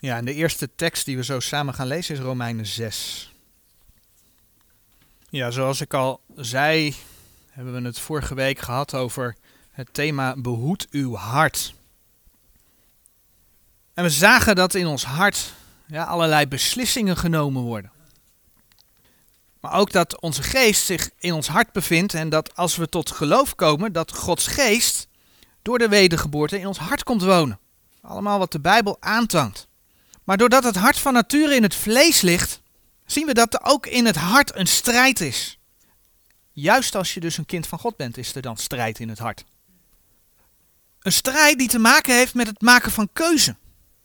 [0.00, 3.32] Ja, en de eerste tekst die we zo samen gaan lezen is Romeinen 6.
[5.30, 6.94] Ja, zoals ik al zei,
[7.50, 9.36] hebben we het vorige week gehad over
[9.70, 11.74] het thema behoed uw hart.
[13.94, 15.52] En we zagen dat in ons hart
[15.86, 17.90] ja, allerlei beslissingen genomen worden.
[19.60, 23.10] Maar ook dat onze geest zich in ons hart bevindt en dat als we tot
[23.10, 25.08] geloof komen, dat Gods geest
[25.62, 27.58] door de wedergeboorte in ons hart komt wonen.
[28.00, 29.68] Allemaal wat de Bijbel aantoont.
[30.24, 32.60] Maar doordat het hart van nature in het vlees ligt,
[33.06, 35.58] zien we dat er ook in het hart een strijd is.
[36.52, 39.18] Juist als je dus een kind van God bent, is er dan strijd in het
[39.18, 39.44] hart.
[41.00, 43.56] Een strijd die te maken heeft met het maken van keuze.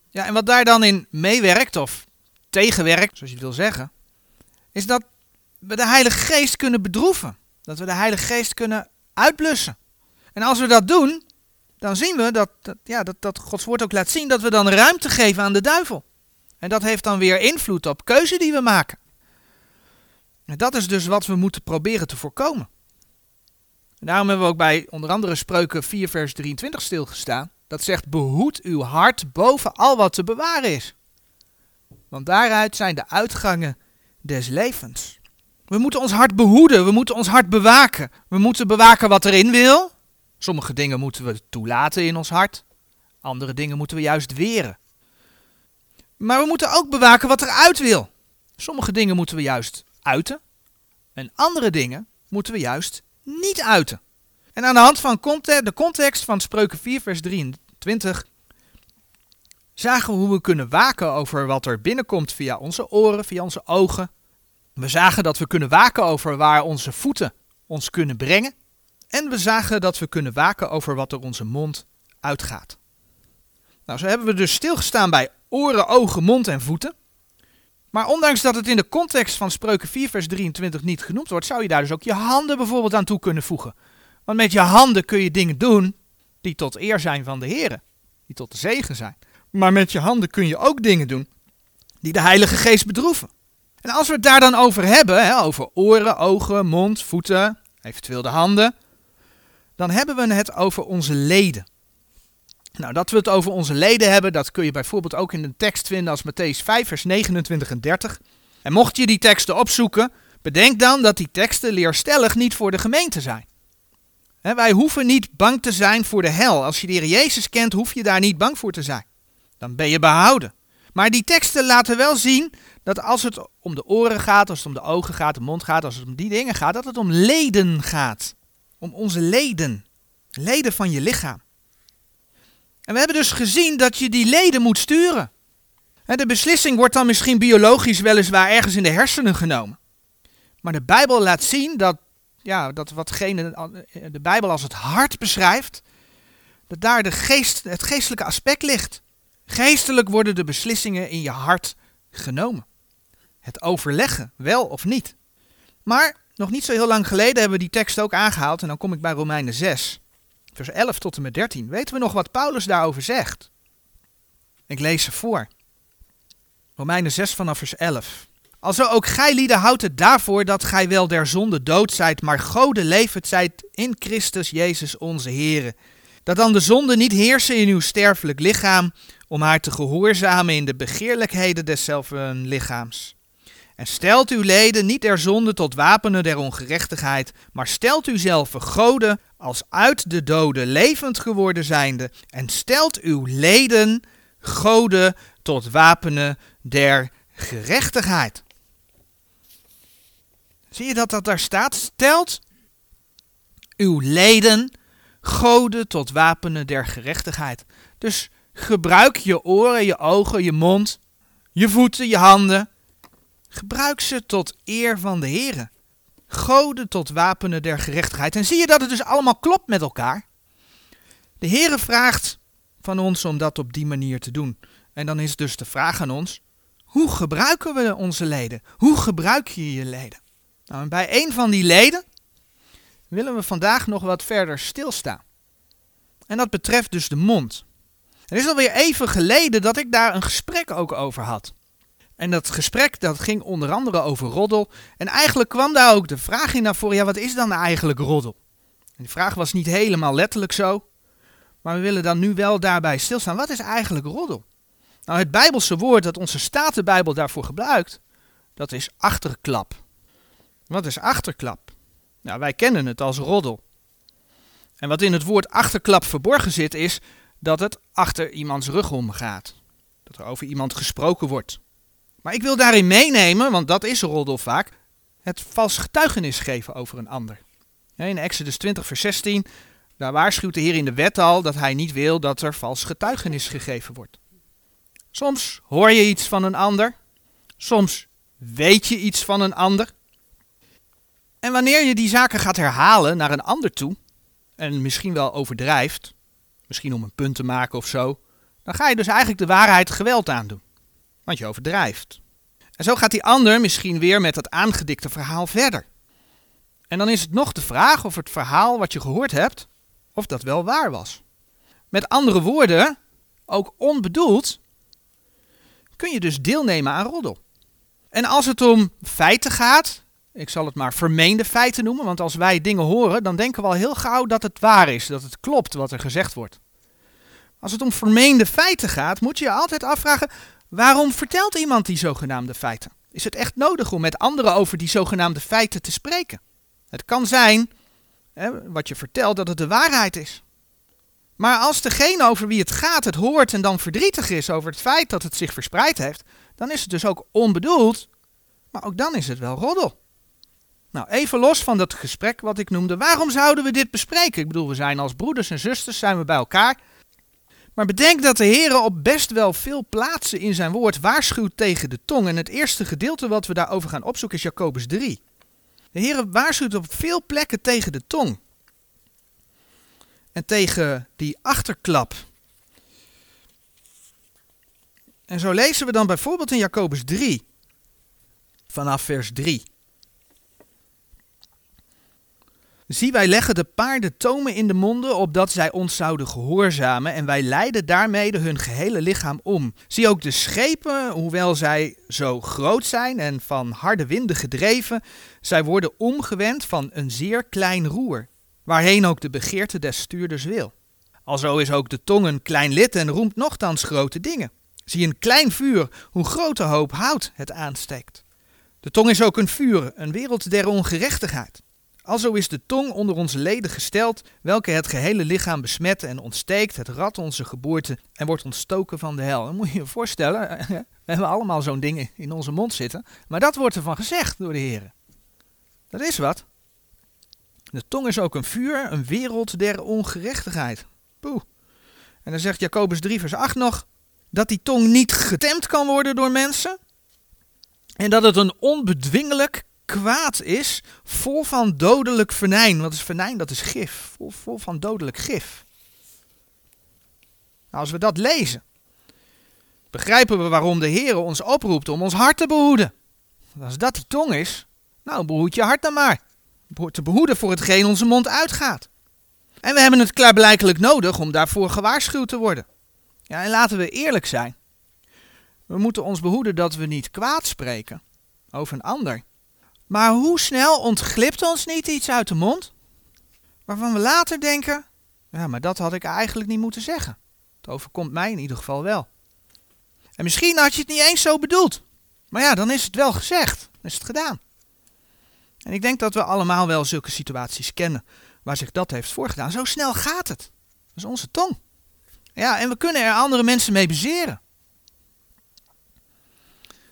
[0.09, 2.06] Ja, en wat daar dan in meewerkt of
[2.50, 3.92] tegenwerkt, zoals je wil zeggen,
[4.72, 5.04] is dat
[5.59, 7.38] we de Heilige Geest kunnen bedroeven.
[7.62, 9.78] Dat we de Heilige Geest kunnen uitblussen.
[10.34, 11.23] En als we dat doen,
[11.78, 12.50] dan zien we dat,
[12.84, 15.62] ja, dat, dat Gods woord ook laat zien dat we dan ruimte geven aan de
[15.62, 16.04] duivel.
[16.60, 18.98] En dat heeft dan weer invloed op keuze die we maken.
[20.45, 22.70] En dat is dus wat we moeten proberen te voorkomen.
[24.00, 27.52] En daarom hebben we ook bij onder andere Spreuken 4 vers 23 stilgestaan.
[27.67, 30.95] Dat zegt behoed uw hart boven al wat te bewaren is.
[32.10, 33.78] Want daaruit zijn de uitgangen
[34.22, 35.20] des levens.
[35.66, 38.12] We moeten ons hart behoeden, we moeten ons hart bewaken.
[38.28, 39.92] We moeten bewaken wat erin wil.
[40.46, 42.64] Sommige dingen moeten we toelaten in ons hart.
[43.22, 44.78] Andere dingen moeten we juist weren.
[46.18, 48.10] Maar we moeten ook bewaken wat eruit wil.
[48.56, 50.40] Sommige dingen moeten we juist uiten.
[51.14, 54.02] En andere dingen moeten we juist niet uiten.
[54.54, 58.26] En aan de hand van de context van Spreuken 4, vers 23,
[59.73, 63.66] zagen we hoe we kunnen waken over wat er binnenkomt via onze oren, via onze
[63.66, 64.12] ogen.
[64.73, 67.34] We zagen dat we kunnen waken over waar onze voeten
[67.66, 68.54] ons kunnen brengen.
[69.16, 71.85] En we zagen dat we kunnen waken over wat er onze mond
[72.19, 72.77] uitgaat.
[73.85, 76.94] Nou, zo hebben we dus stilgestaan bij oren, ogen, mond en voeten.
[77.89, 81.45] Maar ondanks dat het in de context van Spreuken 4, vers 23 niet genoemd wordt,
[81.45, 83.75] zou je daar dus ook je handen bijvoorbeeld aan toe kunnen voegen.
[84.23, 85.95] Want met je handen kun je dingen doen
[86.42, 87.80] die tot eer zijn van de Heer,
[88.25, 89.17] die tot de zegen zijn.
[89.49, 91.30] Maar met je handen kun je ook dingen doen
[91.99, 93.30] die de Heilige Geest bedroeven.
[93.81, 98.21] En als we het daar dan over hebben, hè, over oren, ogen, mond, voeten, eventueel
[98.21, 98.75] de handen,
[99.75, 101.65] dan hebben we het over onze leden.
[102.77, 105.58] Nou, dat we het over onze leden hebben, dat kun je bijvoorbeeld ook in een
[105.58, 108.19] tekst vinden als Matthäus 5, vers 29 en 30.
[108.61, 112.77] En mocht je die teksten opzoeken, bedenk dan dat die teksten leerstellig niet voor de
[112.77, 113.45] gemeente zijn.
[114.41, 116.63] wij hoeven niet bang te zijn voor de hel.
[116.63, 119.05] Als je de Heer Jezus kent, hoef je daar niet bang voor te zijn.
[119.57, 120.53] Dan ben je behouden.
[120.93, 122.53] Maar die teksten laten wel zien
[122.83, 125.63] dat als het om de oren gaat, als het om de ogen gaat, de mond
[125.63, 128.36] gaat, als het om die dingen gaat, dat het om leden gaat.
[128.77, 129.86] Om onze leden.
[130.30, 131.41] Leden van je lichaam.
[132.81, 135.31] En we hebben dus gezien dat je die leden moet sturen.
[136.06, 139.80] De beslissing wordt dan misschien biologisch weliswaar ergens in de hersenen genomen.
[140.62, 141.97] Maar de Bijbel laat zien dat,
[142.41, 143.51] ja, dat watgene
[144.12, 145.81] de Bijbel als het hart beschrijft,
[146.68, 149.01] dat daar de geest, het geestelijke aspect ligt.
[149.45, 151.75] Geestelijk worden de beslissingen in je hart
[152.09, 152.65] genomen.
[153.39, 155.15] Het overleggen, wel of niet.
[155.83, 158.78] Maar nog niet zo heel lang geleden hebben we die tekst ook aangehaald en dan
[158.78, 160.00] kom ik bij Romeinen 6
[160.56, 163.51] vers 11 tot en met 13, weten we nog wat Paulus daarover zegt.
[164.68, 165.48] Ik lees ze voor.
[166.75, 168.28] Romeinen 6 vanaf vers 11.
[168.60, 172.40] Alzo ook gij lieden houdt het daarvoor dat gij wel der zonde dood zijt, maar
[172.40, 175.75] gode levend zijt in Christus Jezus onze Here.
[176.24, 178.92] Dat dan de zonde niet heersen in uw sterfelijk lichaam,
[179.28, 183.14] om haar te gehoorzamen in de begeerlijkheden deszelfde lichaams.
[183.75, 188.51] En stelt uw leden niet der zonde tot wapenen der ongerechtigheid, maar stelt u zelf
[188.51, 194.01] goden als uit de doden levend geworden zijnde, en stelt uw leden
[194.39, 198.44] goden tot wapenen der gerechtigheid.
[200.69, 201.75] Zie je dat dat daar staat?
[201.75, 202.39] Stelt
[203.77, 204.71] uw leden
[205.21, 207.65] goden tot wapenen der gerechtigheid.
[207.97, 211.00] Dus gebruik je oren, je ogen, je mond,
[211.51, 212.69] je voeten, je handen
[213.56, 215.69] Gebruik ze tot eer van de Heer.
[216.28, 218.36] Goden tot wapenen der gerechtigheid.
[218.36, 220.25] En zie je dat het dus allemaal klopt met elkaar?
[221.40, 222.40] De Heere vraagt
[222.81, 224.60] van ons om dat op die manier te doen.
[224.94, 226.42] En dan is dus de vraag aan ons:
[226.84, 228.62] hoe gebruiken we onze leden?
[228.78, 230.22] Hoe gebruik je je leden?
[230.66, 232.04] Nou, en bij een van die leden
[233.07, 235.24] willen we vandaag nog wat verder stilstaan.
[236.28, 237.66] En dat betreft dus de mond.
[238.25, 241.54] Het is alweer even geleden dat ik daar een gesprek ook over had.
[242.16, 244.72] En dat gesprek dat ging onder andere over roddel.
[244.98, 248.00] En eigenlijk kwam daar ook de vraag in naar voren, ja wat is dan eigenlijk
[248.00, 248.36] roddel?
[248.98, 250.86] Die vraag was niet helemaal letterlijk zo.
[251.62, 253.36] Maar we willen dan nu wel daarbij stilstaan.
[253.36, 254.46] Wat is eigenlijk roddel?
[255.04, 258.00] Nou, het Bijbelse woord dat onze Statenbijbel daarvoor gebruikt,
[258.54, 259.74] dat is achterklap.
[260.68, 261.72] Wat is achterklap?
[262.22, 263.64] Nou, wij kennen het als roddel.
[264.78, 267.00] En wat in het woord achterklap verborgen zit, is
[267.40, 269.56] dat het achter iemands rug omgaat.
[270.04, 271.60] Dat er over iemand gesproken wordt.
[272.25, 274.72] Maar ik wil daarin meenemen, want dat is roddel vaak,
[275.22, 277.42] het vals getuigenis geven over een ander.
[277.95, 279.45] In Exodus 20, vers 16,
[279.98, 282.83] daar waarschuwt de Heer in de wet al dat hij niet wil dat er vals
[282.83, 284.19] getuigenis gegeven wordt.
[285.12, 286.95] Soms hoor je iets van een ander,
[287.57, 288.07] soms
[288.38, 289.92] weet je iets van een ander.
[291.39, 293.95] En wanneer je die zaken gaat herhalen naar een ander toe,
[294.56, 296.13] en misschien wel overdrijft,
[296.68, 298.19] misschien om een punt te maken of zo,
[298.63, 300.63] dan ga je dus eigenlijk de waarheid geweld aandoen.
[301.25, 302.22] Want je overdrijft.
[302.75, 305.86] En zo gaat die ander misschien weer met dat aangedikte verhaal verder.
[306.88, 309.68] En dan is het nog de vraag of het verhaal wat je gehoord hebt,
[310.13, 311.24] of dat wel waar was.
[311.89, 312.98] Met andere woorden,
[313.45, 314.60] ook onbedoeld,
[315.95, 317.38] kun je dus deelnemen aan roddel.
[318.10, 322.36] En als het om feiten gaat, ik zal het maar vermeende feiten noemen, want als
[322.36, 325.39] wij dingen horen, dan denken we al heel gauw dat het waar is, dat het
[325.39, 326.60] klopt wat er gezegd wordt.
[327.60, 330.30] Als het om vermeende feiten gaat, moet je je altijd afvragen,
[330.75, 332.92] waarom vertelt iemand die zogenaamde feiten?
[333.12, 336.42] Is het echt nodig om met anderen over die zogenaamde feiten te spreken?
[336.89, 337.69] Het kan zijn,
[338.33, 340.44] hè, wat je vertelt, dat het de waarheid is.
[341.36, 344.80] Maar als degene over wie het gaat het hoort en dan verdrietig is over het
[344.80, 346.24] feit dat het zich verspreid heeft,
[346.56, 348.07] dan is het dus ook onbedoeld,
[348.71, 350.04] maar ook dan is het wel roddel.
[350.92, 354.42] Nou, even los van dat gesprek wat ik noemde, waarom zouden we dit bespreken?
[354.42, 356.80] Ik bedoel, we zijn als broeders en zusters, zijn we bij elkaar.
[357.75, 361.89] Maar bedenk dat de Heer op best wel veel plaatsen in zijn woord waarschuwt tegen
[361.89, 362.27] de tong.
[362.27, 365.22] En het eerste gedeelte wat we daarover gaan opzoeken is Jacobus 3.
[365.92, 368.39] De Heer waarschuwt op veel plekken tegen de tong.
[370.31, 372.13] En tegen die achterklap.
[375.25, 377.44] En zo lezen we dan bijvoorbeeld in Jacobus 3,
[378.68, 379.63] vanaf vers 3.
[382.88, 387.26] Zie, wij leggen de paarden tomen in de monden, opdat zij ons zouden gehoorzamen, en
[387.26, 389.74] wij leiden daarmee hun gehele lichaam om.
[389.88, 395.02] Zie ook de schepen, hoewel zij zo groot zijn en van harde winden gedreven,
[395.42, 398.28] zij worden omgewend van een zeer klein roer,
[398.64, 400.74] waarheen ook de begeerte des stuurders wil.
[401.24, 404.52] Alzo is ook de tong een klein lid en roemt nochtans grote dingen.
[404.84, 408.24] Zie een klein vuur, hoe grote hoop hout het aansteekt.
[408.80, 411.64] De tong is ook een vuur, een wereld der ongerechtigheid.
[412.06, 416.75] Alzo is de tong onder onze leden gesteld, welke het gehele lichaam besmet en ontsteekt,
[416.75, 419.46] het rad onze geboorte en wordt ontstoken van de hel.
[419.46, 423.40] Dan moet je je voorstellen, we hebben allemaal zo'n ding in onze mond zitten, maar
[423.40, 424.94] dat wordt ervan gezegd door de heren.
[425.90, 426.46] Dat is wat.
[427.63, 430.86] De tong is ook een vuur, een wereld der ongerechtigheid.
[431.19, 431.42] Poeh.
[432.24, 433.88] En dan zegt Jacobus 3 vers 8 nog,
[434.30, 436.78] dat die tong niet getemd kan worden door mensen,
[437.96, 442.82] en dat het een onbedwingelijk kwaad is, vol van dodelijk venijn.
[442.82, 443.38] Wat is venijn?
[443.38, 444.16] Dat is gif.
[444.28, 445.66] Vol, van dodelijk gif.
[447.70, 448.64] Nou, als we dat lezen,
[449.90, 452.94] begrijpen we waarom de Heer ons oproept om ons hart te behoeden.
[453.62, 454.66] Als dat die tong is,
[455.04, 456.20] nou behoed je hart dan maar.
[456.92, 458.90] Te behoeden voor hetgeen onze mond uitgaat.
[459.60, 462.66] En we hebben het klaarblijkelijk nodig om daarvoor gewaarschuwd te worden.
[463.24, 464.56] Ja, en laten we eerlijk zijn.
[465.66, 468.02] We moeten ons behoeden dat we niet kwaad spreken
[468.50, 469.24] over een ander.
[469.85, 472.73] Maar hoe snel ontglipt ons niet iets uit de mond?
[473.65, 474.85] Waarvan we later denken,
[475.31, 477.18] ja, maar dat had ik eigenlijk niet moeten zeggen.
[477.57, 479.07] Het overkomt mij in ieder geval wel.
[480.15, 481.81] En misschien had je het niet eens zo bedoeld.
[482.30, 483.69] Maar ja, dan is het wel gezegd.
[483.71, 484.39] Dan is het gedaan.
[485.57, 488.06] En ik denk dat we allemaal wel zulke situaties kennen
[488.44, 489.51] waar zich dat heeft voorgedaan.
[489.51, 490.51] Zo snel gaat het.
[490.87, 491.57] Dat is onze tong.
[492.33, 494.42] Ja, en we kunnen er andere mensen mee bezeren.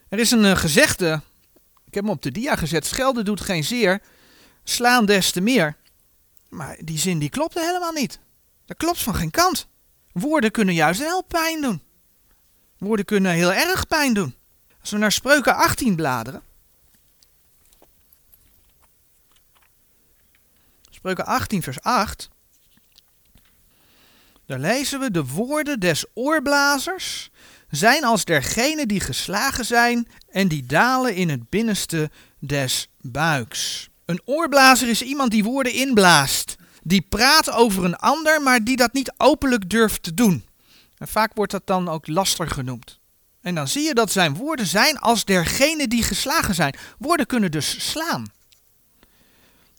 [0.10, 1.22] Er is een uh, gezegde,
[1.94, 4.02] ik heb hem op de dia gezet, schelden doet geen zeer,
[4.64, 5.76] slaan des te meer.
[6.50, 8.20] Maar die zin die klopte helemaal niet.
[8.66, 9.68] Dat klopt van geen kant.
[10.12, 11.82] Woorden kunnen juist wel pijn doen.
[12.78, 14.36] Woorden kunnen heel erg pijn doen.
[14.82, 16.42] Als we naar Spreuken 18 bladeren.
[20.90, 22.30] Spreuken 18 vers 8.
[24.46, 27.32] Daar lezen we de woorden des oorblazers
[27.76, 33.90] zijn als dergenen die geslagen zijn en die dalen in het binnenste des buiks.
[34.06, 38.94] Een oorblazer is iemand die woorden inblaast, die praat over een ander, maar die dat
[38.94, 40.46] niet openlijk durft te doen.
[40.98, 43.00] En vaak wordt dat dan ook laster genoemd.
[43.42, 46.76] En dan zie je dat zijn woorden zijn als dergenen die geslagen zijn.
[46.98, 48.32] Woorden kunnen dus slaan.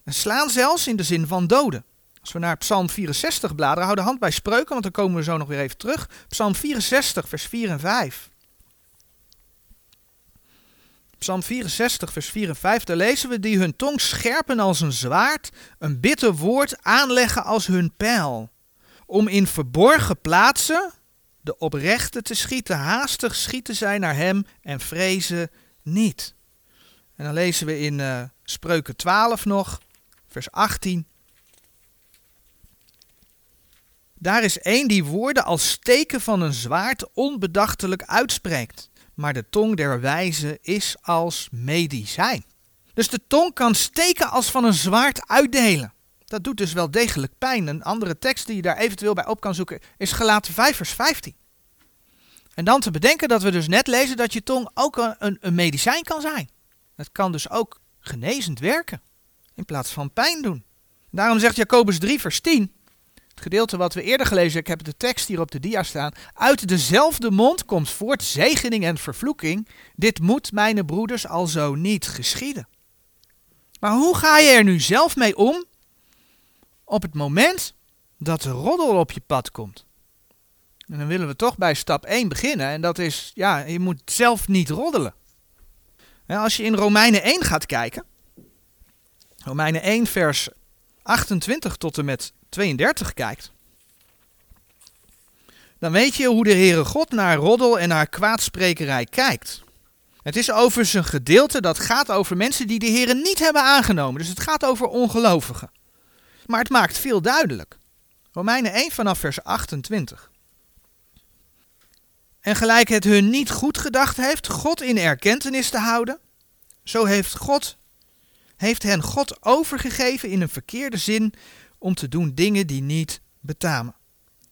[0.04, 1.84] En slaan zelfs in de zin van doden.
[2.24, 5.22] Als we naar Psalm 64 bladeren, hou de hand bij spreuken, want dan komen we
[5.22, 6.08] zo nog weer even terug.
[6.28, 8.30] Psalm 64, vers 4 en 5.
[11.18, 14.92] Psalm 64, vers 4 en 5, daar lezen we die hun tong scherpen als een
[14.92, 18.50] zwaard, een bitter woord aanleggen als hun pijl.
[19.06, 20.92] Om in verborgen plaatsen
[21.40, 25.50] de oprechte te schieten, haastig schieten zij naar hem en vrezen
[25.82, 26.34] niet.
[27.16, 29.80] En dan lezen we in uh, Spreuken 12 nog,
[30.28, 31.06] vers 18.
[34.24, 38.90] Daar is één die woorden als steken van een zwaard onbedachtelijk uitspreekt.
[39.14, 42.44] Maar de tong der wijze is als medicijn.
[42.94, 45.92] Dus de tong kan steken als van een zwaard uitdelen.
[46.24, 47.66] Dat doet dus wel degelijk pijn.
[47.66, 50.90] Een andere tekst die je daar eventueel bij op kan zoeken is gelaten 5 vers
[50.90, 51.36] 15.
[52.54, 55.54] En dan te bedenken dat we dus net lezen dat je tong ook een, een
[55.54, 56.48] medicijn kan zijn.
[56.94, 59.02] Het kan dus ook genezend werken
[59.54, 60.64] in plaats van pijn doen.
[61.10, 62.72] Daarom zegt Jacobus 3 vers 10,
[63.34, 66.12] het gedeelte wat we eerder gelezen, ik heb de tekst hier op de dia staan,
[66.34, 69.68] uit dezelfde mond komt voort zegening en vervloeking.
[69.96, 72.68] Dit moet mijn broeders alzo niet geschieden.
[73.80, 75.64] Maar hoe ga je er nu zelf mee om
[76.84, 77.74] op het moment
[78.18, 79.86] dat de roddel op je pad komt?
[80.88, 82.66] En dan willen we toch bij stap 1 beginnen.
[82.66, 85.14] En dat is, ja, je moet zelf niet roddelen.
[86.26, 88.04] als je in Romeinen 1 gaat kijken.
[89.36, 90.48] Romeinen 1 vers
[91.02, 93.52] 28 tot en met 32 kijkt.
[95.78, 99.62] Dan weet je hoe de Heere God naar roddel en naar kwaadsprekerij kijkt.
[100.22, 104.20] Het is overigens een gedeelte dat gaat over mensen die de Heere niet hebben aangenomen.
[104.20, 105.70] Dus het gaat over ongelovigen.
[106.46, 107.76] Maar het maakt veel duidelijk.
[108.32, 110.30] Romeinen 1 vanaf vers 28.
[112.40, 116.18] En gelijk het hun niet goed gedacht heeft God in erkentenis te houden,
[116.84, 117.76] zo heeft God
[118.56, 121.34] heeft hen God overgegeven in een verkeerde zin
[121.84, 123.94] om te doen dingen die niet betamen.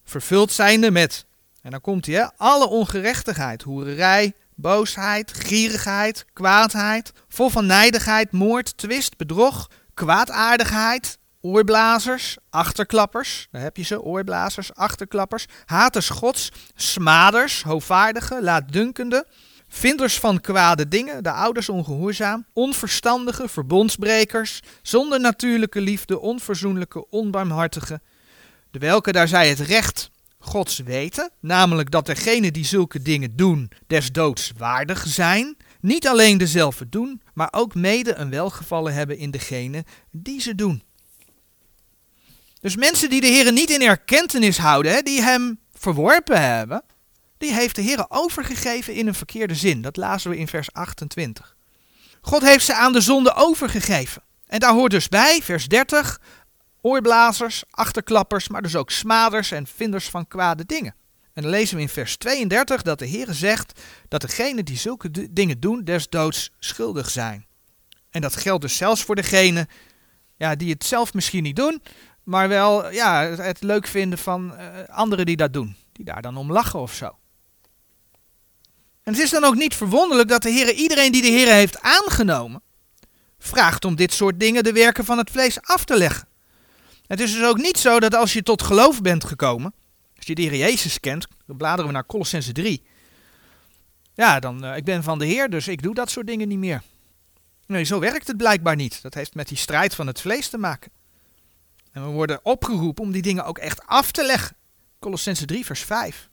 [0.04, 1.26] Vervuld zijnde met,
[1.62, 9.16] en dan komt hij, alle ongerechtigheid, hoererij, boosheid, gierigheid, kwaadheid, vol van nijdigheid, moord, twist,
[9.16, 19.26] bedrog, kwaadaardigheid, oorblazers, achterklappers, daar heb je ze, oorblazers, achterklappers, haters gods, smaders, hoogvaardige, laatdunkende,
[19.74, 28.00] vinders van kwade dingen, de ouders ongehoorzaam, onverstandige, verbondsbrekers, zonder natuurlijke liefde, onverzoenlijke, onbarmhartige,
[28.70, 33.70] de welke daar zij het recht Gods weten, namelijk dat degenen die zulke dingen doen
[33.86, 39.30] des doods waardig zijn, niet alleen dezelfde doen, maar ook mede een welgevallen hebben in
[39.30, 40.82] degene die ze doen.
[42.60, 46.82] Dus mensen die de Heer niet in erkentenis houden, die hem verworpen hebben,
[47.42, 49.82] die heeft de Heer overgegeven in een verkeerde zin.
[49.82, 51.56] Dat lazen we in vers 28.
[52.20, 54.22] God heeft ze aan de zonde overgegeven.
[54.46, 56.20] En daar hoort dus bij, vers 30,
[56.80, 60.94] oorblazers, achterklappers, maar dus ook smaders en vinders van kwade dingen.
[61.32, 65.30] En dan lezen we in vers 32 dat de Heer zegt dat degenen die zulke
[65.30, 67.46] dingen doen des doods schuldig zijn.
[68.10, 69.66] En dat geldt dus zelfs voor degenen
[70.36, 71.82] ja, die het zelf misschien niet doen,
[72.22, 75.76] maar wel ja, het leuk vinden van uh, anderen die dat doen.
[75.92, 77.16] Die daar dan om lachen of zo.
[79.02, 81.80] En het is dan ook niet verwonderlijk dat de Heer iedereen die de Heer heeft
[81.80, 82.62] aangenomen,
[83.38, 86.28] vraagt om dit soort dingen de werken van het vlees af te leggen.
[87.06, 89.74] Het is dus ook niet zo dat als je tot geloof bent gekomen,
[90.16, 92.82] als je de Heer Jezus kent, dan bladeren we naar Colossense 3.
[94.14, 96.58] Ja, dan, uh, ik ben van de Heer, dus ik doe dat soort dingen niet
[96.58, 96.82] meer.
[97.66, 99.02] Nee, zo werkt het blijkbaar niet.
[99.02, 100.90] Dat heeft met die strijd van het vlees te maken.
[101.92, 104.56] En we worden opgeroepen om die dingen ook echt af te leggen.
[104.98, 106.28] Colossense 3, vers 5.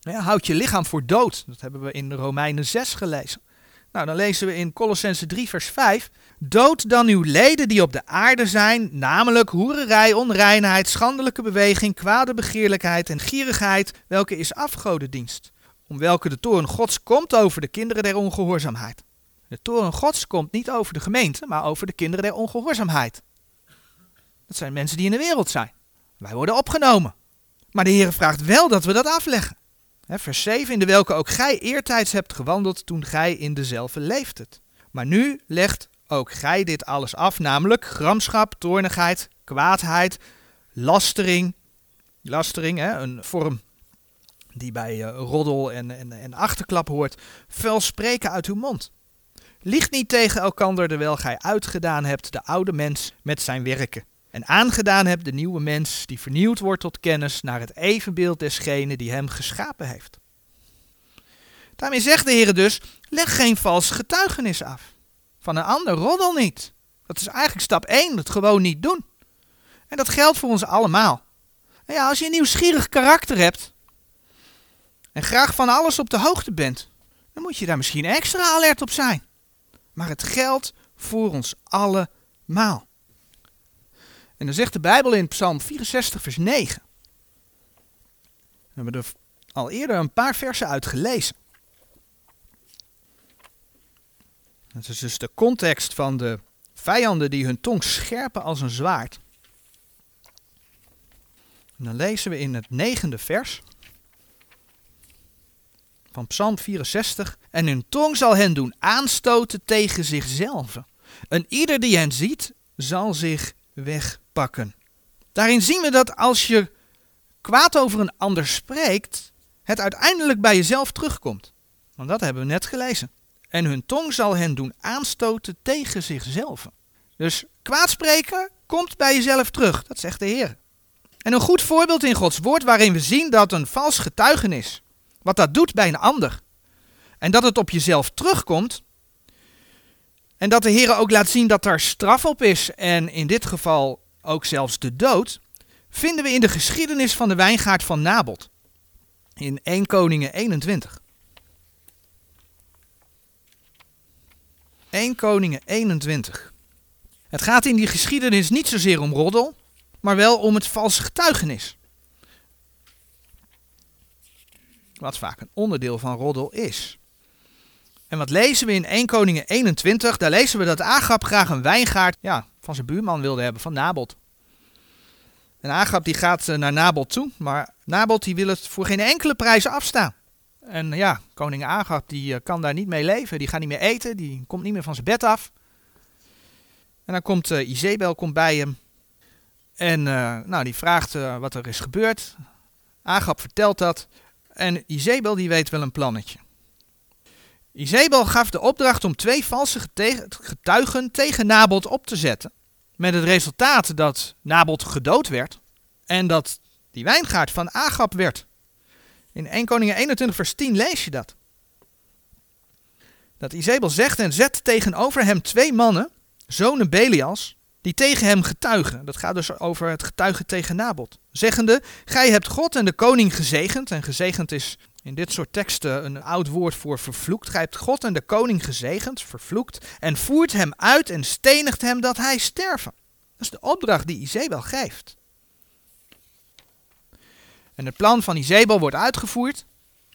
[0.00, 1.44] Ja, houd je lichaam voor dood.
[1.46, 3.40] Dat hebben we in Romeinen 6 gelezen.
[3.92, 6.10] Nou, dan lezen we in Colossense 3, vers 5.
[6.38, 12.34] Dood dan uw leden die op de aarde zijn, namelijk hoererij, onreinheid, schandelijke beweging, kwade
[12.34, 15.52] begeerlijkheid en gierigheid, welke is afgodendienst.
[15.88, 19.04] Om welke de toren Gods komt over de kinderen der ongehoorzaamheid.
[19.48, 23.22] De toren Gods komt niet over de gemeente, maar over de kinderen der ongehoorzaamheid.
[24.46, 25.72] Dat zijn mensen die in de wereld zijn.
[26.18, 27.14] Wij worden opgenomen.
[27.70, 29.56] Maar de Heer vraagt wel dat we dat afleggen.
[30.18, 34.60] Vers 7, in de welke ook gij eertijds hebt gewandeld toen gij in dezelfde leefdet.
[34.90, 40.16] Maar nu legt ook gij dit alles af, namelijk gramschap, toornigheid, kwaadheid,
[40.72, 41.54] lastering.
[42.22, 43.60] Lastering, hè, een vorm
[44.52, 47.22] die bij uh, roddel en, en, en achterklap hoort.
[47.48, 48.92] Vuil spreken uit uw mond.
[49.60, 54.46] Liegt niet tegen elkander, terwijl gij uitgedaan hebt de oude mens met zijn werken en
[54.48, 59.10] aangedaan hebt de nieuwe mens die vernieuwd wordt tot kennis naar het evenbeeld desgene die
[59.10, 60.18] hem geschapen heeft.
[61.76, 64.82] Daarmee zegt de Heer dus, leg geen vals getuigenis af.
[65.38, 66.72] Van een ander roddel niet.
[67.06, 69.04] Dat is eigenlijk stap 1, het gewoon niet doen.
[69.88, 71.22] En dat geldt voor ons allemaal.
[71.84, 73.72] En ja, als je een nieuwsgierig karakter hebt
[75.12, 76.88] en graag van alles op de hoogte bent,
[77.32, 79.24] dan moet je daar misschien extra alert op zijn.
[79.92, 82.88] Maar het geldt voor ons allemaal.
[84.40, 86.82] En dan zegt de Bijbel in Psalm 64, vers 9.
[88.44, 89.12] We hebben er
[89.52, 91.36] al eerder een paar versen uit gelezen.
[94.72, 96.38] Dat is dus de context van de
[96.74, 99.20] vijanden die hun tong scherpen als een zwaard.
[101.78, 103.62] En dan lezen we in het negende vers
[106.12, 107.38] van Psalm 64.
[107.50, 110.76] En hun tong zal hen doen aanstoten tegen zichzelf.
[111.28, 113.52] En ieder die hen ziet, zal zich
[114.32, 114.74] wegpakken.
[115.32, 116.70] Daarin zien we dat als je
[117.40, 119.32] kwaad over een ander spreekt,
[119.62, 121.52] het uiteindelijk bij jezelf terugkomt.
[121.94, 123.10] Want dat hebben we net gelezen.
[123.48, 126.68] En hun tong zal hen doen aanstoten tegen zichzelf.
[127.16, 130.56] Dus kwaad spreken komt bij jezelf terug, dat zegt de Heer.
[131.18, 134.82] En een goed voorbeeld in Gods woord waarin we zien dat een vals getuigenis,
[135.22, 136.40] wat dat doet bij een ander,
[137.18, 138.82] en dat het op jezelf terugkomt,
[140.36, 143.46] en dat de Heer ook laat zien dat daar straf op is, en in dit
[143.46, 145.40] geval ook zelfs de dood,
[145.88, 148.50] vinden we in de geschiedenis van de wijngaard van Nabot,
[149.34, 151.00] in 1 Koningen 21.
[154.90, 156.52] 1 Koningen 21.
[157.28, 159.54] Het gaat in die geschiedenis niet zozeer om roddel,
[160.00, 161.78] maar wel om het valse getuigenis.
[164.94, 166.98] Wat vaak een onderdeel van roddel is.
[168.08, 170.16] En wat lezen we in 1 Koningen 21?
[170.16, 173.72] Daar lezen we dat Agab graag een wijngaard ja, van zijn buurman wilde hebben, van
[173.72, 174.16] Nabot.
[175.60, 179.00] En Agab die gaat eh, naar Nabot toe, maar Nabot die wil het voor geen
[179.00, 180.14] enkele prijs afstaan.
[180.60, 183.80] En ja, koning Agab die eh, kan daar niet mee leven, die gaat niet meer
[183.80, 185.52] eten, die komt niet meer van zijn bed af.
[187.04, 188.78] En dan komt uh, komt bij hem
[189.76, 190.02] en
[190.46, 192.36] nou, die vraagt wat er is gebeurd.
[193.02, 194.08] Agab vertelt dat.
[194.48, 196.38] En Izebel die weet wel een plannetje.
[197.72, 199.80] Izebel gaf de opdracht om twee valse
[200.30, 202.52] getuigen tegen Nabot op te zetten.
[203.00, 205.60] Met het resultaat dat Nabot gedood werd.
[206.06, 206.60] En dat
[206.90, 208.46] die wijngaard van Agab werd.
[209.32, 211.34] In 1 Koningen 21 vers 10 lees je dat.
[213.38, 216.10] Dat Izebel zegt en zet tegenover hem twee mannen,
[216.46, 219.04] zonen Belials, die tegen hem getuigen.
[219.04, 221.18] Dat gaat dus over het getuigen tegen Nabot.
[221.30, 223.90] Zeggende, gij hebt God en de koning gezegend.
[223.90, 227.52] En gezegend is in dit soort teksten een oud woord voor vervloekt.
[227.52, 229.86] Hebt God en de koning gezegend, vervloekt.
[229.98, 232.92] En voert hem uit en stenigt hem dat hij sterven.
[233.36, 235.16] Dat is de opdracht die Izebel geeft.
[237.74, 239.66] En het plan van Izebel wordt uitgevoerd.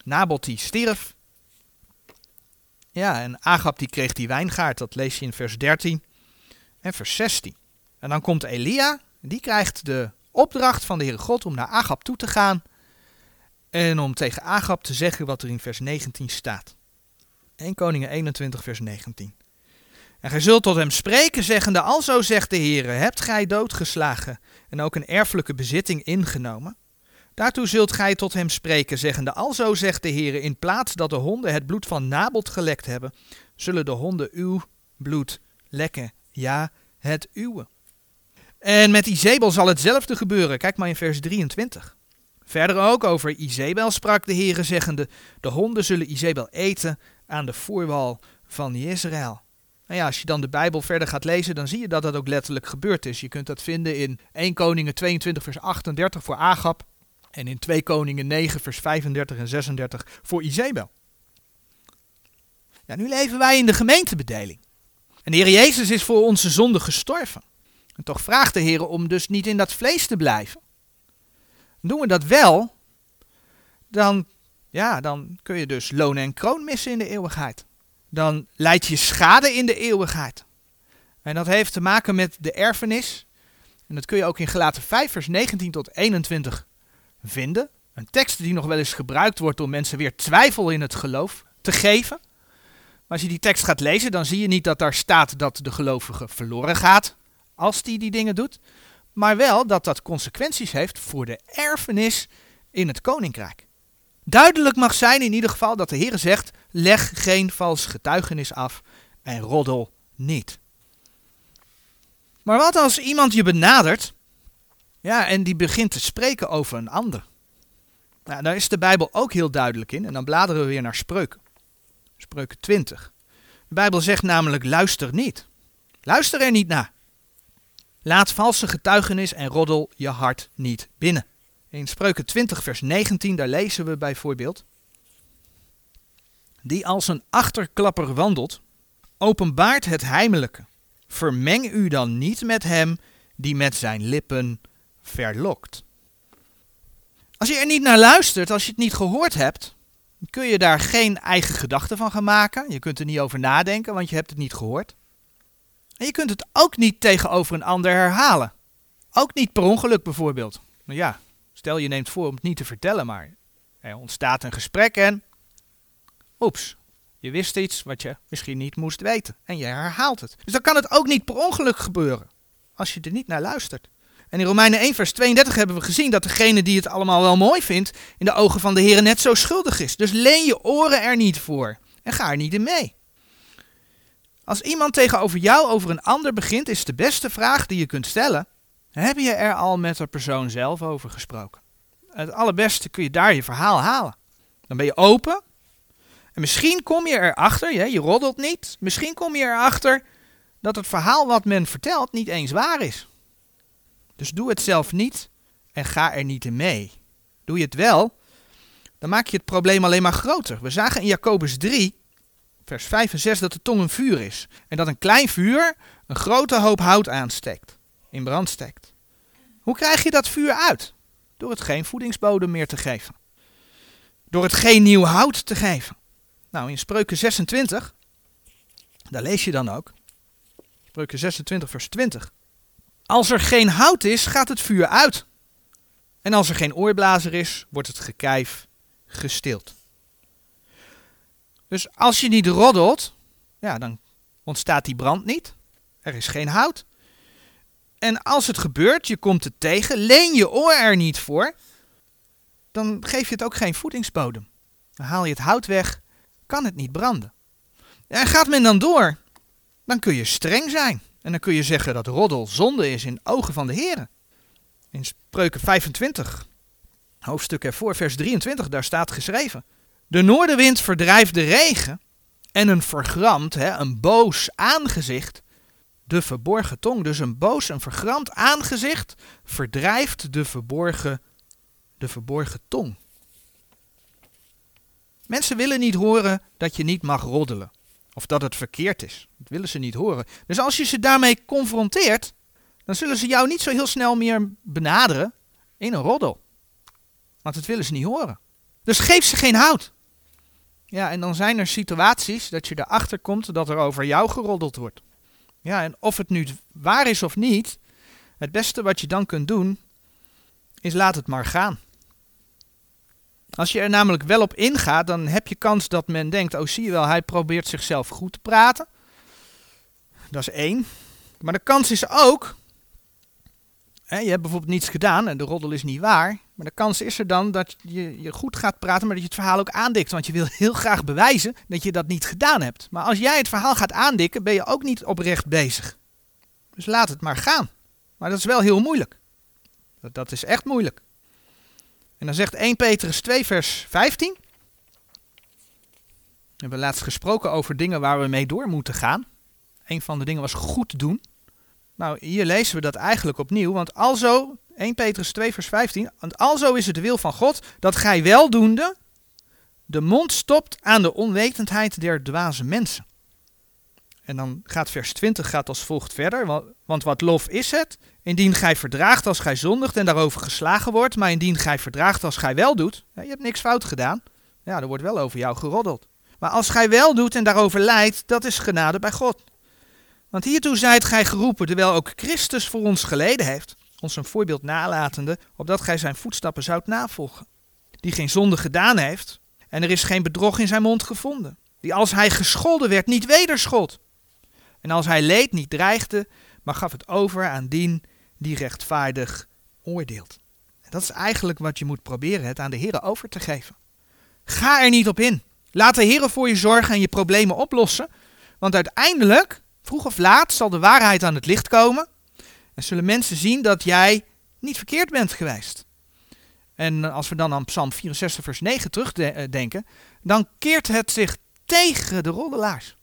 [0.04, 1.14] Nabot die stierf.
[2.90, 4.78] Ja, en Agab die kreeg die wijngaard.
[4.78, 6.02] Dat lees je in vers 13
[6.80, 7.56] en vers 16.
[7.98, 12.02] En dan komt Elia, die krijgt de opdracht van de Heere God om naar Agab
[12.02, 12.62] toe te gaan
[13.70, 16.76] en om tegen Agab te zeggen wat er in vers 19 staat.
[17.56, 19.34] 1 Koningen 21 vers 19.
[20.20, 24.80] En gij zult tot hem spreken, zeggende, alzo zegt de Heere, hebt gij doodgeslagen en
[24.80, 26.76] ook een erfelijke bezitting ingenomen?
[27.34, 31.16] Daartoe zult gij tot hem spreken, zeggende, alzo zegt de Heere, in plaats dat de
[31.16, 33.12] honden het bloed van Nabot gelekt hebben,
[33.56, 34.62] zullen de honden uw
[34.96, 37.66] bloed lekken, ja, het uwe.
[38.58, 40.58] En met Izebel zal hetzelfde gebeuren.
[40.58, 41.95] Kijk maar in vers 23.
[42.48, 45.08] Verder ook over Izebel sprak de Heere zeggende,
[45.40, 49.40] de honden zullen Izebel eten aan de voorwal van Israël.
[49.86, 52.16] Nou ja, als je dan de Bijbel verder gaat lezen, dan zie je dat dat
[52.16, 53.20] ook letterlijk gebeurd is.
[53.20, 56.82] Je kunt dat vinden in 1 Koningen 22 vers 38 voor Agab
[57.30, 60.90] en in 2 Koningen 9 vers 35 en 36 voor Izebel.
[62.86, 64.58] Ja, nu leven wij in de gemeentebedeling.
[65.22, 67.42] En de Heer Jezus is voor onze zonde gestorven.
[67.94, 70.60] En toch vraagt de Heer om dus niet in dat vlees te blijven.
[71.88, 72.76] Doen we dat wel,
[73.88, 74.26] dan,
[74.68, 77.64] ja, dan kun je dus loon en kroon missen in de eeuwigheid.
[78.08, 80.44] Dan leid je schade in de eeuwigheid.
[81.22, 83.26] En dat heeft te maken met de erfenis.
[83.86, 86.66] En dat kun je ook in Gelaten 5, vers 19 tot 21
[87.24, 87.70] vinden.
[87.94, 91.44] Een tekst die nog wel eens gebruikt wordt om mensen weer twijfel in het geloof
[91.60, 92.18] te geven.
[92.20, 95.58] Maar als je die tekst gaat lezen, dan zie je niet dat daar staat dat
[95.62, 97.16] de gelovige verloren gaat
[97.54, 98.58] als die die dingen doet,
[99.16, 102.28] maar wel dat dat consequenties heeft voor de erfenis
[102.70, 103.66] in het koninkrijk.
[104.24, 108.82] Duidelijk mag zijn in ieder geval dat de Heer zegt: leg geen vals getuigenis af
[109.22, 110.58] en roddel niet.
[112.42, 114.14] Maar wat als iemand je benadert,
[115.00, 117.26] ja, en die begint te spreken over een ander?
[118.24, 120.94] Nou, daar is de Bijbel ook heel duidelijk in, en dan bladeren we weer naar
[120.94, 121.40] spreuken.
[122.16, 123.12] Spreuken 20.
[123.68, 125.48] De Bijbel zegt namelijk: luister niet.
[126.00, 126.94] Luister er niet naar.
[128.06, 131.26] Laat valse getuigenis en roddel je hart niet binnen.
[131.68, 134.64] In Spreuken 20, vers 19, daar lezen we bijvoorbeeld:
[136.62, 138.60] Die als een achterklapper wandelt,
[139.18, 140.64] openbaart het heimelijke.
[141.06, 142.98] Vermeng u dan niet met hem
[143.36, 144.60] die met zijn lippen
[145.02, 145.84] verlokt.
[147.36, 149.74] Als je er niet naar luistert, als je het niet gehoord hebt,
[150.30, 152.70] kun je daar geen eigen gedachten van gaan maken.
[152.70, 154.94] Je kunt er niet over nadenken, want je hebt het niet gehoord.
[155.96, 158.52] En je kunt het ook niet tegenover een ander herhalen.
[159.12, 160.60] Ook niet per ongeluk bijvoorbeeld.
[160.84, 161.20] Nou ja,
[161.52, 163.34] stel je neemt voor om het niet te vertellen, maar
[163.80, 165.22] er ontstaat een gesprek en.
[166.40, 166.76] Oeps,
[167.18, 170.36] je wist iets wat je misschien niet moest weten en je herhaalt het.
[170.44, 172.30] Dus dan kan het ook niet per ongeluk gebeuren
[172.74, 173.88] als je er niet naar luistert.
[174.28, 177.36] En in Romeinen 1 vers 32 hebben we gezien dat degene die het allemaal wel
[177.36, 179.96] mooi vindt, in de ogen van de Heer net zo schuldig is.
[179.96, 182.94] Dus leen je oren er niet voor en ga er niet in mee.
[184.46, 188.06] Als iemand tegenover jou over een ander begint, is de beste vraag die je kunt
[188.06, 188.46] stellen:
[188.90, 191.60] heb je er al met de persoon zelf over gesproken?
[192.10, 194.16] Het allerbeste kun je daar je verhaal halen.
[194.66, 195.42] Dan ben je open.
[196.32, 198.76] En misschien kom je erachter, je, je roddelt niet.
[198.80, 200.02] Misschien kom je erachter
[200.60, 203.08] dat het verhaal wat men vertelt niet eens waar is.
[204.16, 205.30] Dus doe het zelf niet
[205.72, 206.92] en ga er niet in mee.
[207.44, 208.18] Doe je het wel,
[208.98, 210.58] dan maak je het probleem alleen maar groter.
[210.62, 211.94] We zagen in Jacobus 3,
[212.66, 214.48] vers 5 en 6, dat de tong een vuur is.
[214.68, 215.74] En dat een klein vuur
[216.06, 217.78] een grote hoop hout aansteekt,
[218.10, 218.94] in brand steekt.
[219.60, 220.94] Hoe krijg je dat vuur uit?
[221.36, 223.14] Door het geen voedingsbodem meer te geven.
[224.24, 225.96] Door het geen nieuw hout te geven.
[226.50, 227.94] Nou, in Spreuken 26,
[229.10, 229.92] daar lees je dan ook.
[230.84, 232.32] Spreuken 26, vers 20.
[233.06, 235.26] Als er geen hout is, gaat het vuur uit.
[236.22, 238.66] En als er geen oorblazer is, wordt het gekijf
[239.06, 239.74] gestild.
[241.68, 243.14] Dus als je niet roddelt,
[243.58, 244.00] ja, dan
[244.44, 245.54] ontstaat die brand niet.
[246.00, 246.84] Er is geen hout.
[247.98, 251.54] En als het gebeurt, je komt het tegen, leen je oor er niet voor,
[252.70, 254.48] dan geef je het ook geen voedingsbodem.
[254.94, 256.00] Dan haal je het hout weg,
[256.46, 257.32] kan het niet branden.
[258.06, 259.18] En gaat men dan door,
[259.84, 261.02] dan kun je streng zijn.
[261.22, 264.08] En dan kun je zeggen dat roddel zonde is in ogen van de Heer.
[264.90, 266.46] In Spreuken 25,
[267.18, 269.64] hoofdstuk ervoor, vers 23, daar staat geschreven.
[270.06, 272.00] De noordenwind verdrijft de regen
[272.52, 275.42] en een vergramd, hè, een boos aangezicht,
[276.04, 277.04] de verborgen tong.
[277.04, 279.14] Dus een boos, een vergramd aangezicht
[279.44, 281.22] verdrijft de verborgen,
[281.98, 282.96] de verborgen tong.
[285.26, 287.70] Mensen willen niet horen dat je niet mag roddelen.
[288.12, 289.28] Of dat het verkeerd is.
[289.36, 290.24] Dat willen ze niet horen.
[290.46, 292.32] Dus als je ze daarmee confronteert,
[292.84, 295.34] dan zullen ze jou niet zo heel snel meer benaderen
[295.78, 296.42] in een roddel.
[297.42, 298.38] Want dat willen ze niet horen.
[298.82, 299.92] Dus geef ze geen hout.
[300.86, 304.76] Ja, en dan zijn er situaties dat je erachter komt dat er over jou geroddeld
[304.76, 305.02] wordt.
[305.60, 307.78] Ja, en of het nu waar is of niet,
[308.38, 309.78] het beste wat je dan kunt doen,
[310.80, 311.78] is laat het maar gaan.
[313.50, 316.66] Als je er namelijk wel op ingaat, dan heb je kans dat men denkt: oh,
[316.66, 318.86] zie je wel, hij probeert zichzelf goed te praten.
[320.30, 320.86] Dat is één.
[321.40, 322.56] Maar de kans is ook.
[324.04, 326.38] Hè, je hebt bijvoorbeeld niets gedaan en de roddel is niet waar.
[326.56, 329.30] Maar de kans is er dan dat je, je goed gaat praten, maar dat je
[329.30, 330.10] het verhaal ook aandikt.
[330.10, 332.88] Want je wil heel graag bewijzen dat je dat niet gedaan hebt.
[332.90, 335.98] Maar als jij het verhaal gaat aandikken, ben je ook niet oprecht bezig.
[336.74, 337.68] Dus laat het maar gaan.
[338.16, 339.18] Maar dat is wel heel moeilijk.
[340.00, 341.02] Dat, dat is echt moeilijk.
[342.18, 344.36] En dan zegt 1 Petrus 2, vers 15.
[346.56, 349.24] We hebben laatst gesproken over dingen waar we mee door moeten gaan.
[349.86, 351.20] Een van de dingen was goed doen.
[351.94, 353.72] Nou, hier lezen we dat eigenlijk opnieuw.
[353.72, 356.10] Want alzo, 1 Petrus 2, vers 15.
[356.18, 358.96] Want alzo is het de wil van God dat gij weldoende
[359.84, 363.06] de mond stopt aan de onwetendheid der dwaze mensen.
[364.24, 366.62] En dan gaat vers 20 gaat als volgt verder.
[366.86, 367.98] Want wat lof is het?
[368.22, 372.36] Indien gij verdraagt als gij zondigt en daarover geslagen wordt, maar indien gij verdraagt als
[372.36, 374.22] gij wel doet, je hebt niks fout gedaan,
[374.64, 376.06] ja, er wordt wel over jou geroddeld.
[376.38, 379.44] Maar als gij wel doet en daarover lijdt, dat is genade bij God.
[380.30, 383.76] Want hiertoe zijt gij geroepen, terwijl ook Christus voor ons geleden heeft,
[384.06, 387.46] ons een voorbeeld nalatende, opdat gij zijn voetstappen zoudt navolgen.
[387.90, 391.58] Die geen zonde gedaan heeft, en er is geen bedrog in zijn mond gevonden.
[391.80, 393.98] Die als hij gescholden werd, niet wederschold.
[394.80, 396.28] En als hij leed, niet dreigde,
[396.62, 398.02] maar gaf het over aan dien
[398.38, 399.48] die rechtvaardig
[399.82, 400.36] oordeelt.
[400.82, 403.76] En dat is eigenlijk wat je moet proberen, het aan de Heer over te geven.
[404.44, 405.42] Ga er niet op in.
[405.70, 408.08] Laat de Heer voor je zorgen en je problemen oplossen.
[408.58, 412.08] Want uiteindelijk, vroeg of laat, zal de waarheid aan het licht komen.
[412.76, 414.24] En zullen mensen zien dat jij
[414.58, 415.84] niet verkeerd bent geweest.
[416.74, 419.86] En als we dan aan Psalm 64, vers 9 terugdenken,
[420.22, 422.96] dan keert het zich tegen de roddelaars.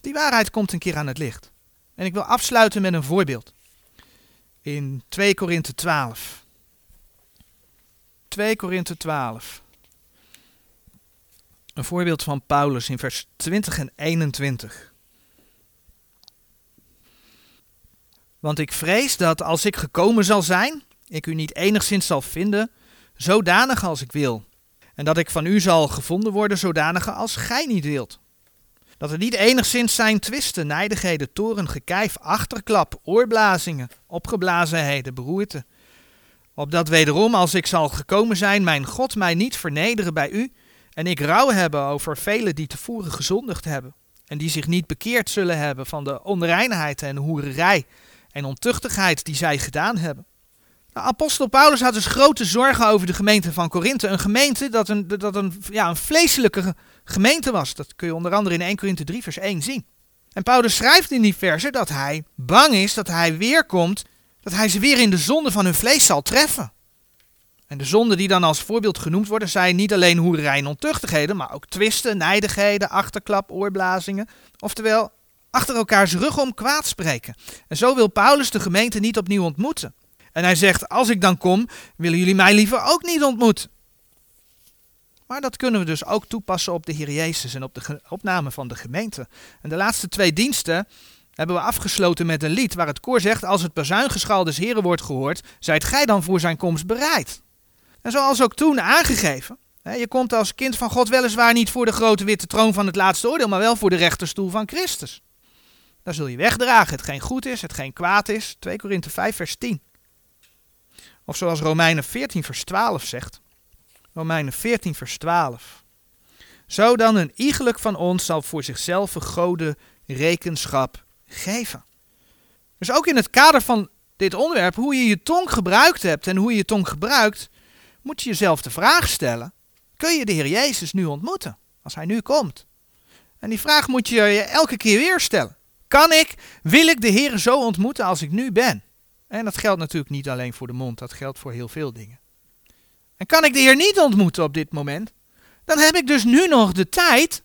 [0.00, 1.52] Die waarheid komt een keer aan het licht.
[1.94, 3.54] En ik wil afsluiten met een voorbeeld.
[4.60, 6.44] in 2 Korinthe 12.
[8.28, 9.62] 2 Korinthe 12.
[11.74, 14.91] Een voorbeeld van Paulus in vers 20 en 21.
[18.42, 22.70] Want ik vrees dat als ik gekomen zal zijn, ik u niet enigszins zal vinden,
[23.14, 24.44] zodanig als ik wil.
[24.94, 28.20] En dat ik van u zal gevonden worden, zodanig als gij niet wilt.
[28.96, 35.64] Dat er niet enigszins zijn twisten, nijdigheden, toren, gekijf, achterklap, oorblazingen, opgeblazenheden, beroerte.
[36.54, 40.52] Opdat wederom, als ik zal gekomen zijn, mijn God mij niet vernederen bij u,
[40.92, 43.94] en ik rouw hebben over velen die tevoren gezondigd hebben,
[44.26, 47.86] en die zich niet bekeerd zullen hebben van de onreinheid en hoererij
[48.32, 50.26] en ontuchtigheid die zij gedaan hebben.
[50.92, 54.08] De apostel Paulus had dus grote zorgen over de gemeente van Korinthe.
[54.08, 57.74] Een gemeente dat een, dat een, ja, een vleeselijke gemeente was.
[57.74, 59.86] Dat kun je onder andere in 1 Korinthe 3 vers 1 zien.
[60.32, 64.02] En Paulus schrijft in die verse dat hij bang is dat hij weer komt,
[64.40, 66.72] dat hij ze weer in de zonde van hun vlees zal treffen.
[67.66, 71.36] En de zonden die dan als voorbeeld genoemd worden, zijn niet alleen hoerij en ontuchtigheden,
[71.36, 74.28] maar ook twisten, nijdigheden, achterklap, oorblazingen.
[74.58, 75.12] Oftewel,
[75.52, 77.34] achter elkaars rug om kwaad spreken.
[77.68, 79.94] En zo wil Paulus de gemeente niet opnieuw ontmoeten.
[80.32, 83.70] En hij zegt, als ik dan kom, willen jullie mij liever ook niet ontmoeten.
[85.26, 88.50] Maar dat kunnen we dus ook toepassen op de Heer Jezus en op de opname
[88.50, 89.28] van de gemeente.
[89.62, 90.88] En de laatste twee diensten
[91.30, 94.82] hebben we afgesloten met een lied waar het koor zegt, als het bazuingeschal des Heren
[94.82, 97.42] wordt gehoord, zijt gij dan voor zijn komst bereid.
[98.02, 101.92] En zoals ook toen aangegeven, je komt als kind van God weliswaar niet voor de
[101.92, 105.22] grote witte troon van het laatste oordeel, maar wel voor de rechterstoel van Christus.
[106.02, 108.56] Daar zul je wegdragen, het geen goed is, het geen kwaad is.
[108.58, 109.82] 2 Korinthe 5 vers 10.
[111.24, 113.40] Of zoals Romeinen 14 vers 12 zegt.
[114.12, 115.84] Romeinen 14 vers 12.
[116.66, 121.84] Zo dan een iegelijk van ons zal voor zichzelf een rekenschap geven.
[122.78, 126.36] Dus ook in het kader van dit onderwerp, hoe je je tong gebruikt hebt en
[126.36, 127.50] hoe je je tong gebruikt,
[128.02, 129.52] moet je jezelf de vraag stellen:
[129.96, 132.66] kun je de Heer Jezus nu ontmoeten als Hij nu komt?
[133.38, 135.56] En die vraag moet je je elke keer weer stellen.
[135.92, 138.82] Kan ik, wil ik de Heer zo ontmoeten als ik nu ben?
[139.28, 142.20] En dat geldt natuurlijk niet alleen voor de mond, dat geldt voor heel veel dingen.
[143.16, 145.12] En kan ik de Heer niet ontmoeten op dit moment?
[145.64, 147.42] Dan heb ik dus nu nog de tijd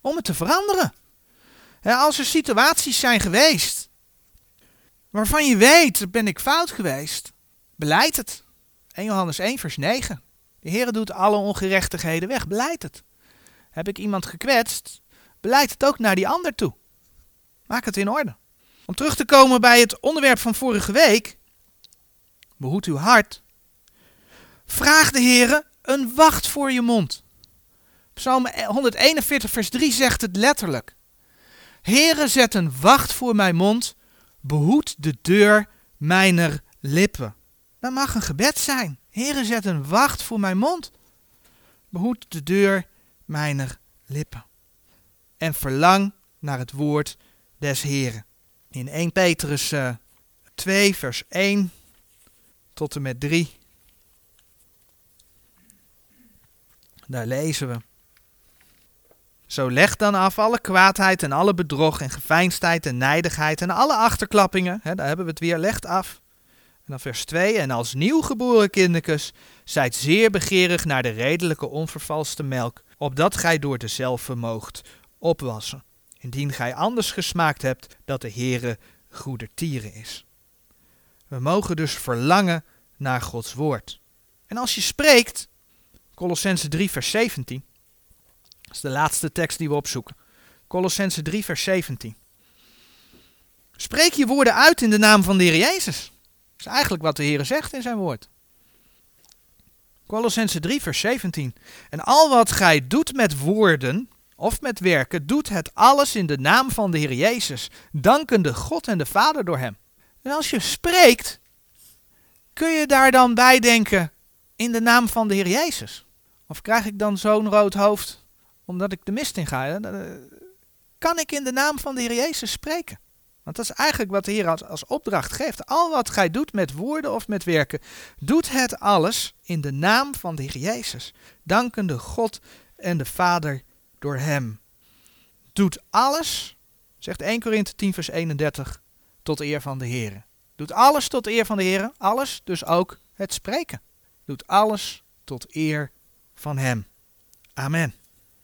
[0.00, 0.92] om het te veranderen.
[1.82, 3.88] als er situaties zijn geweest
[5.10, 7.32] waarvan je weet, ben ik fout geweest,
[7.76, 8.44] beleid het.
[8.92, 10.22] 1 Johannes 1 vers 9.
[10.60, 13.02] De Heer doet alle ongerechtigheden weg, beleid het.
[13.70, 15.00] Heb ik iemand gekwetst,
[15.40, 16.80] beleid het ook naar die ander toe.
[17.72, 18.36] Maak het in orde.
[18.84, 21.38] Om terug te komen bij het onderwerp van vorige week.
[22.56, 23.42] Behoed uw hart.
[24.64, 27.24] Vraag de Heer een wacht voor je mond.
[28.12, 30.96] Psalm 141 vers 3 zegt het letterlijk.
[31.82, 33.96] Heere, zet een wacht voor mijn mond.
[34.40, 37.34] Behoed de deur mijner lippen.
[37.80, 38.98] Dat mag een gebed zijn.
[39.10, 40.90] Heere, zet een wacht voor mijn mond.
[41.88, 42.86] Behoed de deur
[43.24, 44.46] mijner lippen.
[45.36, 47.16] En verlang naar het woord
[47.62, 48.24] des Heren.
[48.70, 49.94] In 1 Petrus uh, eh,
[50.54, 51.72] 2, vers 1
[52.72, 53.50] tot en met 3.
[57.06, 57.76] Daar lezen we.
[59.46, 63.94] Zo leg dan af alle kwaadheid en alle bedrog en geveinsdheid en nijdigheid en alle
[63.94, 64.80] achterklappingen.
[64.82, 66.20] Hè, daar hebben we het weer, legt af.
[66.74, 67.58] En dan vers 2.
[67.58, 69.32] En als nieuwgeboren kinderkes
[69.64, 74.82] zijt zeer begeerig naar de redelijke onvervalste melk, opdat gij door dezelfde moogt
[75.18, 75.84] opwassen
[76.22, 80.24] indien gij anders gesmaakt hebt dat de Heere goedertieren is.
[81.28, 82.64] We mogen dus verlangen
[82.96, 84.00] naar Gods woord.
[84.46, 85.48] En als je spreekt,
[86.14, 87.64] Colossense 3 vers 17,
[88.62, 90.16] dat is de laatste tekst die we opzoeken.
[90.66, 92.16] Colossense 3 vers 17.
[93.76, 96.12] Spreek je woorden uit in de naam van de Heer Jezus.
[96.56, 98.28] Dat is eigenlijk wat de Heer zegt in zijn woord.
[100.06, 101.54] Colossense 3 vers 17.
[101.90, 104.10] En al wat gij doet met woorden,
[104.42, 108.88] of met werken, doet het alles in de naam van de Heer Jezus, dankende God
[108.88, 109.76] en de Vader door Hem.
[110.22, 111.40] En als je spreekt,
[112.52, 114.12] kun je daar dan bij denken
[114.56, 116.06] in de naam van de Heer Jezus?
[116.46, 118.24] Of krijg ik dan zo'n rood hoofd
[118.64, 119.78] omdat ik de mist in ga?
[120.98, 122.98] Kan ik in de naam van de Heer Jezus spreken?
[123.42, 125.66] Want dat is eigenlijk wat de Heer als, als opdracht geeft.
[125.66, 127.80] Al wat gij doet met woorden of met werken,
[128.18, 132.40] doet het alles in de naam van de Heer Jezus, dankende God
[132.76, 133.62] en de Vader
[134.02, 134.60] door hem.
[135.52, 136.56] Doet alles,
[136.98, 138.82] zegt 1 Korinthe 10 vers 31,
[139.22, 140.26] tot eer van de Heer.
[140.54, 143.82] Doet alles tot eer van de Heer, alles, dus ook het spreken.
[144.24, 145.90] Doet alles tot eer
[146.34, 146.86] van hem.
[147.54, 147.94] Amen.